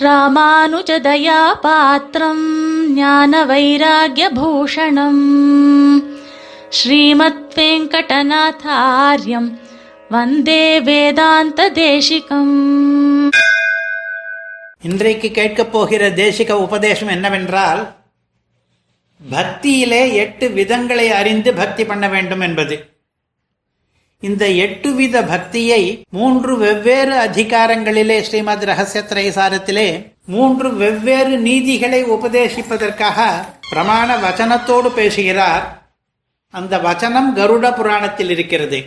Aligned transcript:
ராமானுஜதயா 0.00 1.52
பாத்திரம் 1.60 2.44
ஞான 2.94 3.44
வைராகியபூஷணம் 3.44 5.22
ஸ்ரீமத் 6.68 7.54
வந்தே 10.08 10.80
வேதாந்த 10.80 11.70
தேசிகம் 11.70 12.56
இன்றைக்கு 14.80 15.30
கேட்கப் 15.30 15.72
போகிற 15.72 16.10
தேசிக 16.10 16.52
உபதேசம் 16.52 17.08
என்னவென்றால் 17.08 17.94
பக்தியிலே 19.30 20.12
எட்டு 20.12 20.48
விதங்களை 20.48 21.08
அறிந்து 21.08 21.54
பக்தி 21.54 21.84
பண்ண 21.84 22.08
வேண்டும் 22.08 22.40
என்பது. 22.40 22.95
இந்த 24.26 24.44
எட்டு 24.48 24.92
வித 24.92 25.22
பக்தியை 25.22 25.82
மூன்று 26.10 26.58
வெவ்வேறு 26.58 27.14
அதிகாரங்களிலே 27.16 28.20
ஸ்ரீமத் 28.20 28.64
ரகசியத்திரை 28.64 29.26
சாரத்திலே 29.30 29.88
மூன்று 30.26 30.68
வெவ்வேறு 30.74 31.38
நீதிகளை 31.38 32.00
உபதேசிப்பதற்காக 32.04 33.18
பிரமாண 33.70 34.08
வச்சனத்தோடு 34.24 34.88
பேசுகிறார். 34.88 35.64
அந்த 36.50 36.78
வச்சனம் 36.78 37.30
கருட 37.34 37.74
புராணத்தில் 37.74 38.30
இருக்கிறது. 38.30 38.80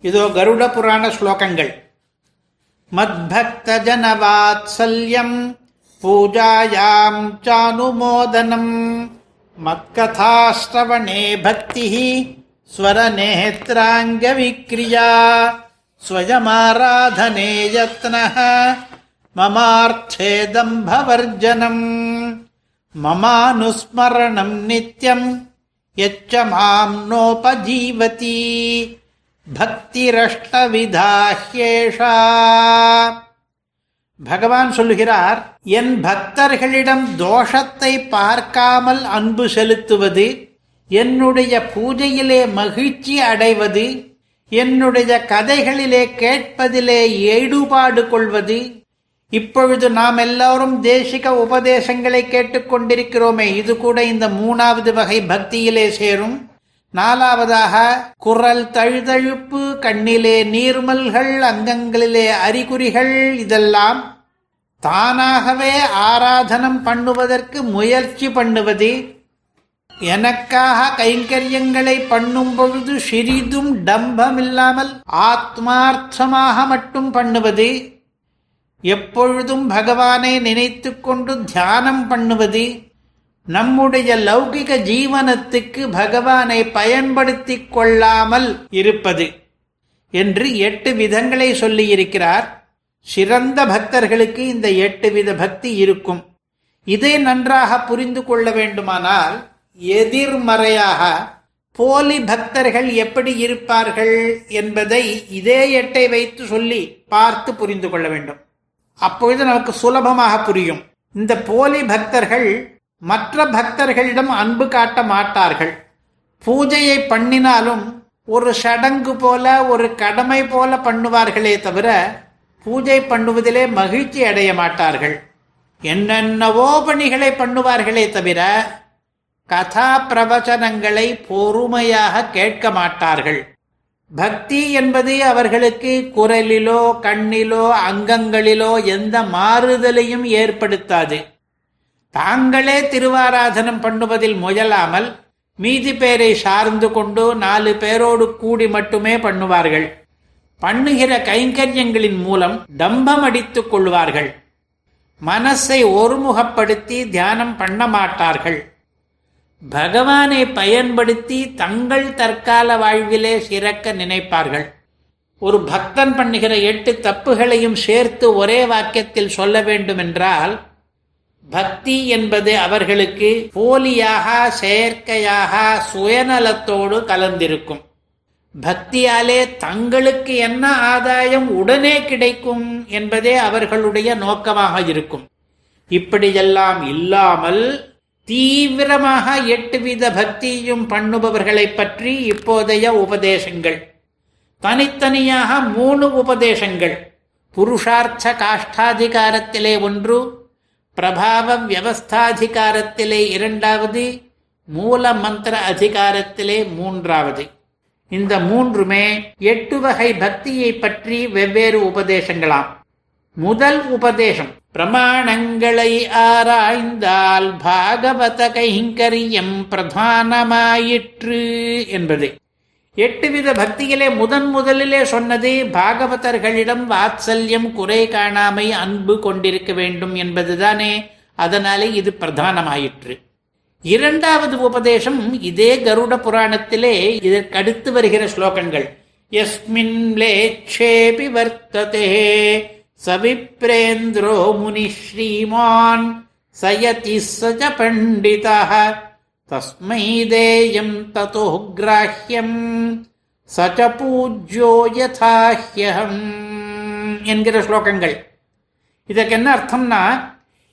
இதோ 0.00 0.26
கருட 0.26 0.72
புராண 0.72 1.08
ஸ்லோகங்கள். 1.08 1.72
மத்பக்த 2.92 3.78
ஜனவாத்சல்யம் 3.88 5.36
பூஜாயாம் 6.02 7.24
சானுமோதனம். 7.46 8.72
மத்கதாஸ்ரவணே 9.56 11.42
பக்தி 11.42 11.86
स्वरनेत्राङ्गविक्रिया 12.71 15.07
स्वयमाराधने 16.01 17.49
यत्नः 17.75 18.35
ममार्थे 19.35 20.31
दम्भवर्जनम् 20.53 21.83
ममानुस्मरणम् 22.95 24.55
नित्यम् 24.67 25.27
यच्च 25.97 26.35
माम् 26.51 26.95
नोपजीवति 27.09 28.37
பக்திரஷ்டவிதாஹ்யேஷா 29.47 32.13
பகவான் 34.19 34.71
சொல்லுகிறார் 34.71 35.55
என் 35.77 36.01
பக்தர்களிடம் 36.01 37.17
தோஷத்தை 37.17 38.09
பார்க்காமல் 38.09 39.03
அன்பு 39.17 39.49
செலுத்துவது 39.49 40.50
என்னுடைய 40.92 41.62
பூஜையிலே 41.74 42.52
மகிழ்ச்சி 42.52 43.18
அடைவது 43.20 43.84
என்னுடைய 44.52 45.24
கதைகளிலே 45.28 46.02
கேட்பதிலே 46.18 47.00
ஈடுபாடு 47.34 48.08
கொள்வது 48.08 48.58
இப்பொழுது 49.28 49.90
நாம் 49.90 50.16
எல்லாரும் 50.16 50.82
தேசிக 50.82 51.28
உபதேசங்களை 51.28 52.22
கேட்டுக்கொண்டிருக்கிறோமே 52.24 53.46
இது 53.54 53.76
கூட 53.76 54.04
இந்த 54.04 54.28
மூணாவது 54.28 54.92
வகை 54.92 55.20
பக்தியிலே 55.20 55.88
சேரும். 55.90 56.34
நாலாவதாக 56.94 57.74
குரல் 58.16 58.64
தழுதழுப்பு 58.70 59.78
கண்ணிலே 59.78 60.44
நீர்மல்கள் 60.44 61.32
அங்கங்களிலே 61.50 62.26
அறிகுறிகள் 62.28 63.34
இதெல்லாம் 63.34 64.00
தானாகவே 64.82 65.72
ஆராதனம் 66.04 66.80
பண்ணுவதற்கு 66.84 67.62
முயற்சி 67.70 68.28
பண்ணுவது 68.30 69.21
எனக்காக 70.06 70.86
கைங்கரியங்களை 71.00 71.96
பண்ணும் 72.08 72.54
பொழுது 72.54 72.94
சிறிதும் 73.00 73.70
டம்பமில்லாமல் 73.88 74.92
ஆத்மார்த்தமாக 75.30 76.66
மட்டும் 76.66 77.10
பண்ணுவது 77.10 77.68
எப்பொழுதும் 78.84 79.66
பகவானை 79.66 80.32
நினைத்து 80.40 80.90
கொண்டு 81.00 81.32
தியானம் 81.44 82.02
பண்ணுவது 82.06 82.64
நம்முடைய 83.48 84.16
லௌகிக 84.28 84.76
ஜீவனத்துக்கு 84.88 85.82
பகவானை 85.90 86.58
பயன்படுத்தி 86.78 87.56
கொள்ளாமல் 87.76 88.48
இருப்பது 88.70 89.26
என்று 90.14 90.46
எட்டு 90.68 90.90
விதங்களை 90.92 91.48
சொல்லியிருக்கிறார். 91.62 92.46
சிறந்த 93.06 93.58
பக்தர்களுக்கு 93.66 94.42
இந்த 94.46 94.68
எட்டு 94.86 95.08
வித 95.12 95.30
பக்தி 95.34 95.70
இருக்கும். 95.76 96.20
இதை 96.86 97.12
நன்றாக 97.18 97.80
புரிந்து 97.80 98.22
கொள்ள 98.24 98.50
வேண்டுமானால் 98.50 99.36
எதிர்மறையாக 99.78 101.02
போலி 101.78 102.16
பக்தர்கள் 102.30 102.88
எப்படி 103.04 103.32
இருப்பார்கள் 103.44 104.16
என்பதை 104.60 105.02
இதே 105.38 105.60
எட்டை 105.80 106.02
வைத்து 106.14 106.42
சொல்லி 106.46 106.80
பார்த்து 107.12 107.50
புரிந்து 107.60 107.88
கொள்ள 107.90 108.06
வேண்டும். 108.08 108.40
அப்பொழுது 109.00 109.42
நமக்கு 109.44 109.72
சுலபமாக 109.82 110.34
புரியும். 110.48 110.82
இந்த 111.14 111.32
போலி 111.48 111.80
பக்தர்கள் 111.92 112.48
மற்ற 113.02 113.44
பக்தர்களிடம் 113.56 114.30
அன்பு 114.42 114.66
காட்ட 114.74 114.98
மாட்டார்கள். 115.12 115.72
பூஜையை 116.44 116.98
பண்ணினாலும் 117.12 117.82
ஒரு 118.34 118.50
சடங்கு 118.62 119.12
போல 119.16 119.44
ஒரு 119.72 119.86
கடமை 120.02 120.40
போல 120.52 120.76
பண்ணுவார்களே 120.86 121.54
தவிர 121.66 121.88
பூஜை 122.66 122.98
பண்ணுவதிலே 123.10 123.64
மகிழ்ச்சி 123.80 124.20
அடைய 124.30 124.50
மாட்டார்கள். 124.60 125.16
என்னென்னவோ 125.82 126.68
பணிகளை 126.86 127.30
பண்ணுவார்களே 127.40 128.04
தவிர 128.16 128.40
கதா 129.46 130.06
பிரவச்சனங்களை 130.08 131.20
பொறுமையாக 131.28 132.24
கேட்க 132.24 132.70
மாட்டார்கள். 132.70 133.56
பக்தி 134.10 134.72
என்பது 134.72 135.24
அவர்களுக்கு 135.24 136.10
குரலிலோ 136.16 136.98
கண்ணிலோ 137.00 137.64
அங்கங்களிலோ 137.88 138.84
எந்த 138.84 139.22
மாறுதலையும் 139.22 140.24
ஏற்படுத்தாது. 140.24 141.18
தாங்களே 142.10 142.80
திருவாராதனம் 142.80 143.80
பண்ணுவதில் 143.80 144.36
முயலாமல் 144.44 145.08
மீதி 145.56 145.94
பேரை 145.94 146.34
சார்ந்து 146.34 146.90
கொண்டு 146.90 147.34
நாலு 147.34 147.74
பேரோடு 147.74 148.36
கூடி 148.36 148.68
மட்டுமே 148.68 149.16
பண்ணுவார்கள். 149.16 149.86
பண்ணுகிற 150.58 151.18
கைங்கரியங்களின் 151.18 152.20
மூலம் 152.22 152.64
தம்பம் 152.76 153.22
அடித்துக் 153.22 153.70
கொள்வார்கள். 153.70 154.34
மனசை 155.22 155.84
ஒருமுகப்படுத்தி 156.00 157.08
தியானம் 157.08 157.56
பண்ண 157.56 157.86
மாட்டார்கள். 157.86 158.71
பகவானை 159.62 160.46
பயன்படுத்தி 160.46 161.54
தங்கள் 161.54 162.14
தற்கால 162.14 162.76
வாழ்விலே 162.76 163.38
சிறக்க 163.38 163.92
நினைப்பார்கள். 163.92 164.64
ஒரு 165.38 165.60
பக்தன் 165.60 166.14
பண்ணுகிற 166.14 166.56
எட்டு 166.56 166.98
தப்புகளையும் 167.02 167.72
சேர்த்து 167.72 168.34
ஒரே 168.34 168.64
வாக்கியத்தில் 168.64 169.26
சொல்ல 169.26 169.60
வேண்டும் 169.60 169.98
என்றால் 169.98 170.60
பக்தி 171.50 172.06
என்பது 172.06 172.58
அவர்களுக்கு 172.58 173.50
போலியாக 173.54 174.48
செயற்கையாக 174.48 175.82
சுயநலத்தோடு 175.92 176.98
கலந்திருக்கும். 177.10 177.80
பக்தியாலே 178.54 179.56
தங்களுக்கு 179.56 180.34
என்ன 180.34 180.72
ஆதாயம் 180.72 181.48
உடனே 181.48 182.04
கிடைக்கும் 182.04 182.86
என்பதே 182.88 183.34
அவர்களுடைய 183.36 184.14
நோக்கமாக 184.14 184.80
இருக்கும். 184.80 185.26
இப்படியெல்லாம் 185.88 186.86
இல்லாமல் 186.86 187.91
தீவிரமாக 188.24 189.36
எட்டு 189.36 189.80
வித 189.80 190.10
பக்தியும் 190.10 190.84
பண்ணுபவர்களை 190.90 191.74
பற்றி 191.74 192.30
இப்போதைய 192.30 192.88
உபதேசங்கள். 192.88 193.78
தனித்தனியாக 194.60 195.60
மூணு 195.60 196.06
உபதேசங்கள். 196.22 196.94
புருஷார்த்த 197.56 198.34
காஷ்டாதிகாரத்திலே 198.42 199.80
ஒன்று 199.80 200.18
பிரபாவ 200.96 201.56
வியவஸ்தாதிகாரத்திலே 201.70 203.20
இரண்டாவது 203.36 204.04
மூல 204.64 205.12
மந்திர 205.14 205.54
அதிகாரத்திலே 205.70 206.58
மூன்றாவது. 206.74 207.46
இந்த 208.08 208.38
மூன்றுமே 208.38 209.34
எட்டு 209.38 209.80
வகை 209.80 210.14
பக்தியை 210.14 210.74
பற்றி 210.74 211.26
வெவ்வேறு 211.26 211.80
உபதேசங்களாம். 211.80 212.70
முதல் 213.34 213.88
உபதேசம். 213.88 214.50
பிரமாணங்களை 214.74 216.08
ஆராய்ந்தால் 216.08 217.56
பாகவத 217.64 218.48
கைங்கரியம் 218.48 219.66
பிரதானமாயிற்று 219.70 221.40
என்பது. 221.88 222.34
எட்டு 222.94 223.30
வித 223.30 223.52
பக்தியிலே 223.52 224.14
முதன் 224.14 224.46
முதலிலே 224.46 225.04
சொன்னது 225.04 225.64
பாகவதர்களிடம் 225.72 226.86
வாத்சல்யம் 226.90 227.72
குறை 227.72 228.08
காணாமை 228.08 228.70
அன்பு 228.70 229.18
கொண்டிருக்க 229.18 229.72
வேண்டும் 229.72 230.14
என்பதுதானே. 230.14 231.10
அதனாலே 231.34 231.92
இது 231.92 232.16
பிரதானமாயிற்று. 232.20 233.18
இரண்டாவது 233.82 234.60
உபதேசம் 234.60 235.42
இதே 235.42 235.76
கருட 235.76 236.16
புராணத்திலே 236.16 237.20
இதற்கடுத்து 237.22 237.92
வருகிற 237.92 238.24
ஸ்லோகங்கள். 238.24 238.88
எஸ்மின் 239.30 240.14
லேட்சேபி 240.14 241.30
வர்த்ததே. 241.30 242.80
சவிப்ரேந்திரோ 243.06 244.36
முனி 244.58 244.88
ஸ்ரீமான் 244.88 246.26
சயதி 246.62 247.20
சஜ 247.40 247.62
பண்டிதா 247.76 248.58
தஸ்மை 249.50 250.28
தேயம் 250.28 251.12
ததோ 251.12 251.46
கிராஹ்யம் 251.76 252.58
சச்ச 253.56 253.88
பூஜ்யோ 253.98 254.70
யதாஹ்யம் 254.96 256.22
என்கிற 257.24 257.60
ஸ்லோகங்கள். 257.60 258.14
இதற்கு 259.06 259.34
என்ன 259.34 259.56
அர்த்தம்னா 259.56 260.02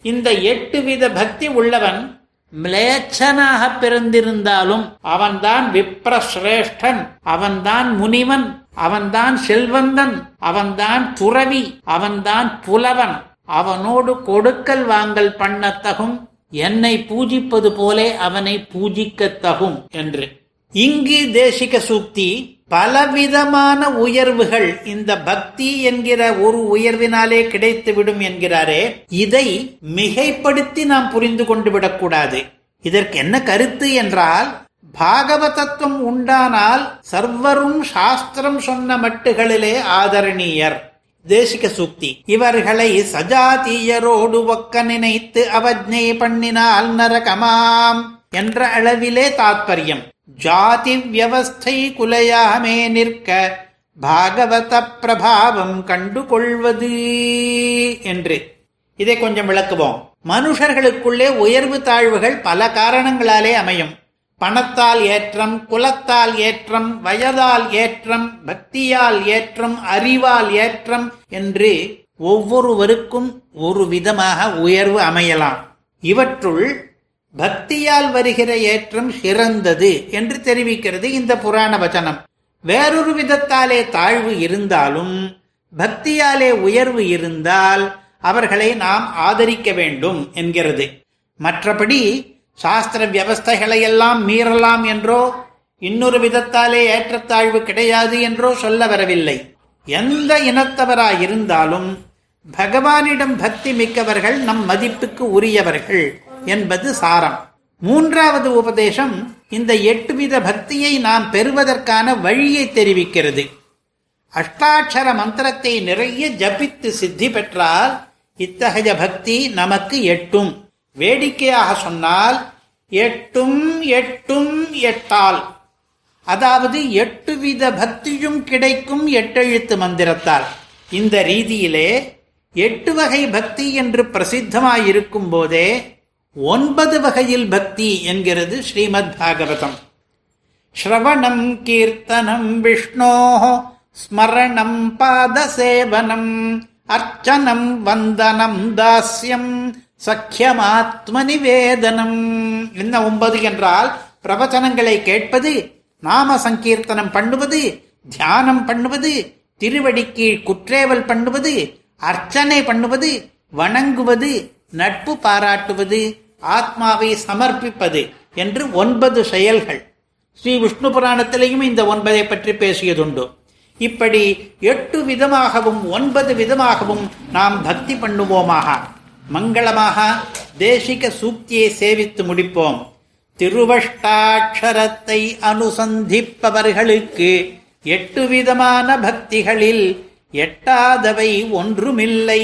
இந்த 0.02 0.32
எட்டு 0.32 0.82
வித 0.82 1.10
பக்தி 1.10 1.48
உள்ளவன் 1.48 2.19
மிளேச்சனாக 2.54 3.64
பிறந்திருந்தாலும் 3.80 4.86
அவன்தான் 5.08 5.66
விப்ரசிரேஷ்டன் 5.74 7.02
அவன்தான் 7.26 7.90
முனிவன் 7.98 8.48
அவன்தான் 8.78 9.38
செல்வந்தன் 9.38 10.16
அவன்தான் 10.40 11.06
துறவி 11.14 11.64
அவன்தான் 11.88 12.50
புலவன் 12.66 13.16
அவனோடு 13.52 14.12
கொடுக்கல் 14.24 14.86
வாங்கல் 14.86 15.34
பண்ணத்தகும் 15.40 16.16
என்னை 16.60 16.94
பூஜிப்பது 17.10 17.70
போலே 17.72 18.08
அவனை 18.20 18.56
பூஜிக்கத்தகும் 18.74 19.78
என்று 19.94 20.26
இங்கு 20.74 21.20
தேசிக 21.34 21.78
சூக்தி 21.82 22.28
பலவிதமான 22.70 23.90
உயர்வுகள் 23.90 24.82
இந்த 24.86 25.18
பக்தி 25.18 25.82
என்கிற 25.82 26.34
ஒரு 26.34 26.60
உயர்வினாலே 26.76 27.42
கிடைத்துவிடும் 27.48 28.22
என்கிறாரே 28.22 29.04
இதை 29.10 29.78
மிகைப்படுத்தி 29.96 30.86
நாம் 30.86 31.10
புரிந்து 31.10 31.46
கொண்டு 31.46 31.72
விடக்கூடாது. 31.72 32.44
இதற்கு 32.82 33.18
என்ன 33.18 33.42
கருத்து 33.42 33.94
என்றால் 33.94 34.62
பாகவதத்துவம் 35.00 36.00
உண்டானால் 36.02 37.00
சர்வரும் 37.12 37.82
சாஸ்திரம் 37.84 38.60
சொன்ன 38.60 38.98
மட்டுகளிலே 38.98 39.74
ஆதரணீயர். 40.02 40.78
தேசிக 41.28 41.70
சூக்தி. 41.78 42.20
இவர்களை 42.26 43.00
சஜாதீயரோடு 43.00 44.56
ஒக்க 44.56 44.84
நினைத்து 44.84 45.48
அவஜ்ஞை 45.54 46.06
பண்ணினால் 46.18 46.88
நரகமாம் 46.98 48.02
என்ற 48.30 48.70
அளவிலே 48.78 49.28
தாத்பரியம். 49.38 50.04
ஜாதி 50.38 50.98
வியவஸ்தை 50.98 51.94
குலையாமே 51.94 52.88
நிற்க 52.88 53.58
பாகவத 54.02 54.84
பிரபாவம் 55.02 55.84
கண்டு 55.84 56.26
கொள்வது 56.26 56.92
என்று. 58.02 58.56
இதை 58.96 59.20
கொஞ்சம் 59.20 59.50
விளக்குவோம். 59.50 60.08
மனுஷர்களுக்குள்ளே 60.28 61.30
உயர்வு 61.30 61.82
தாழ்வுகள் 61.82 62.42
பல 62.42 62.68
காரணங்களாலே 62.68 63.52
அமையும். 63.52 63.96
பணத்தால் 64.38 65.02
ஏற்றம் 65.02 65.68
குலத்தால் 65.70 66.36
ஏற்றம் 66.36 67.02
வயதால் 67.02 67.72
ஏற்றம் 67.72 68.40
பக்தியால் 68.46 69.26
ஏற்றம் 69.26 69.84
அறிவால் 69.84 70.52
ஏற்றம் 70.52 71.14
என்று 71.30 71.98
ஒவ்வொருவருக்கும் 72.18 73.44
ஒரு 73.54 73.88
விதமாக 73.88 74.52
உயர்வு 74.52 75.00
அமையலாம். 75.00 75.58
இவற்றுள் 76.02 76.89
பக்தியால் 77.36 78.12
வருகிற 78.12 78.58
ஏற்றம் 78.58 79.12
சிறந்தது 79.12 80.12
என்று 80.12 80.38
தெரிவிக்கிறது 80.38 81.04
இந்த 81.04 81.38
புராண 81.38 81.78
வச்சனம் 81.78 82.20
வேறொரு 82.64 83.12
விதத்தாலே 83.22 83.90
தாழ்வு 83.90 84.40
இருந்தாலும் 84.40 85.38
பக்தியாலே 85.78 86.52
உயர்வு 86.52 87.08
இருந்தால் 87.08 87.84
அவர்களை 88.20 88.74
நாம் 88.76 89.14
ஆதரிக்க 89.16 89.72
வேண்டும் 89.74 90.30
என்கிறது. 90.34 90.86
மற்றபடி 91.40 92.00
சாஸ்திர 92.54 93.06
வியவஸ்தைகளை 93.06 93.80
எல்லாம் 93.82 94.28
மீறலாம் 94.30 94.86
என்றோ 94.86 95.22
இன்னொரு 95.80 96.20
விதத்தாலே 96.20 96.82
ஏற்றத்தாழ்வு 96.96 97.64
கிடையாது 97.64 98.22
என்றோ 98.22 98.56
சொல்ல 98.56 98.88
வரவில்லை. 98.88 99.56
எந்த 99.86 100.40
இனத்தவராயிருந்தாலும் 100.40 101.98
பகவானிடம் 102.58 103.36
பக்தி 103.38 103.74
மிக்கவர்கள் 103.74 104.38
நம் 104.40 104.66
மதிப்புக்கு 104.66 105.32
உரியவர்கள். 105.32 106.22
என்பது 106.46 106.94
சாரம். 106.94 107.54
மூன்றாவது 107.78 108.54
உபதேசம் 108.54 109.36
இந்த 109.50 109.76
எட்டு 109.76 110.14
வித 110.14 110.42
பக்தியை 110.42 111.00
நாம் 111.00 111.32
பெறுவதற்கான 111.32 112.16
வழியை 112.16 112.66
தெரிவிக்கிறது. 112.66 113.50
அஷ்டாட்சர 114.34 115.16
மந்திரத்தை 115.16 115.82
நிறைய 115.82 116.30
ஜபித்து 116.30 116.88
சித்தி 116.88 117.30
பெற்றால் 117.30 118.08
இத்தகைய 118.38 118.96
பக்தி 118.96 119.48
நமக்கு 119.48 120.04
எட்டும். 120.04 120.70
வேடிக்கையாக 120.94 121.80
சொன்னால் 121.80 122.54
எட்டும் 122.90 123.82
எட்டும் 123.82 124.74
எட்டால். 124.74 125.58
அதாவது 126.24 126.92
எட்டு 126.92 127.38
வித 127.38 127.72
பக்தியும் 127.72 128.44
கிடைக்கும் 128.44 129.08
எட்டெழுத்து 129.08 129.78
மந்திரத்தால். 129.78 130.44
இந்த 130.92 131.24
ரீதியிலே 131.24 132.18
எட்டு 132.54 132.94
வகை 132.94 133.28
பக்தி 133.28 133.74
என்று 133.74 134.04
பிரசித்தமாயிருக்கும் 134.04 135.30
போதே 135.30 135.98
ஒன்பது 136.36 137.00
வகையில் 137.00 137.48
பக்தி 137.48 138.04
என்கிறது 138.04 138.56
ஸ்ரீமத் 138.62 139.16
பாகவதம். 139.20 139.78
ஸ்ரவணம் 140.76 141.64
கீர்த்தனம் 141.64 142.50
விஷ்ணோ 142.62 143.14
ஸ்மரணம் 143.94 144.78
பாதசேவனம் 145.00 146.32
அர்ச்சனம் 146.88 147.68
வந்தனம் 147.84 148.62
தாஸ்யம் 148.76 149.52
சக்கியமாத்ம 150.06 151.24
நிவேதனம் 151.24 152.20
என்ன 152.74 153.04
ஒன்பது 153.04 153.42
என்றால் 153.42 153.90
பிரவச்சனங்களை 154.24 154.96
கேட்பது 155.04 155.52
நாம 156.04 156.38
சங்கீர்த்தனம் 156.38 157.12
பண்ணுவது 157.12 157.62
தியானம் 158.10 158.66
பண்ணுவது 158.66 159.12
திருவடிக்கு 159.62 160.28
குற்றேவல் 160.44 161.06
பண்ணுவது 161.06 161.54
அர்ச்சனை 162.02 162.62
பண்ணுவது 162.64 163.12
வணங்குவது 163.54 164.32
நட்பு 164.72 165.18
பாராட்டுவது 165.18 166.20
ஆத்மாவை 166.40 167.18
சமர்ப்பிப்பது 167.28 168.10
என்று 168.36 168.72
ஒன்பது 168.72 169.26
செயல்கள். 169.26 169.82
ஸ்ரீ 170.34 170.58
விஷ்ணு 170.58 170.90
புராணத்திலேயும் 170.90 171.62
இந்த 171.62 171.84
ஒன்பதை 171.84 172.28
பற்றி 172.28 172.52
பேசியதுண்டு. 172.52 173.30
இப்படி 173.78 174.52
எட்டு 174.60 175.06
விதமாகவும் 175.06 175.92
ஒன்பது 175.92 176.36
விதமாகவும் 176.36 177.10
நாம் 177.32 177.64
பக்தி 177.64 177.94
பண்ணுவோமாக. 177.94 178.68
மங்களமாக 179.34 179.98
தேசிக 180.60 181.12
சூக்தியை 181.22 181.68
சேவித்து 181.80 182.24
முடிப்போம். 182.30 182.88
திருவஷ்டாட்சரத்தை 183.40 185.20
அனுசந்திப்பவர்களுக்கு 185.52 187.30
எட்டு 187.84 188.28
விதமான 188.28 188.98
பக்திகளில் 188.98 190.08
எட்டாதவை 190.34 191.50
ஒன்றுமில்லை. 191.50 192.44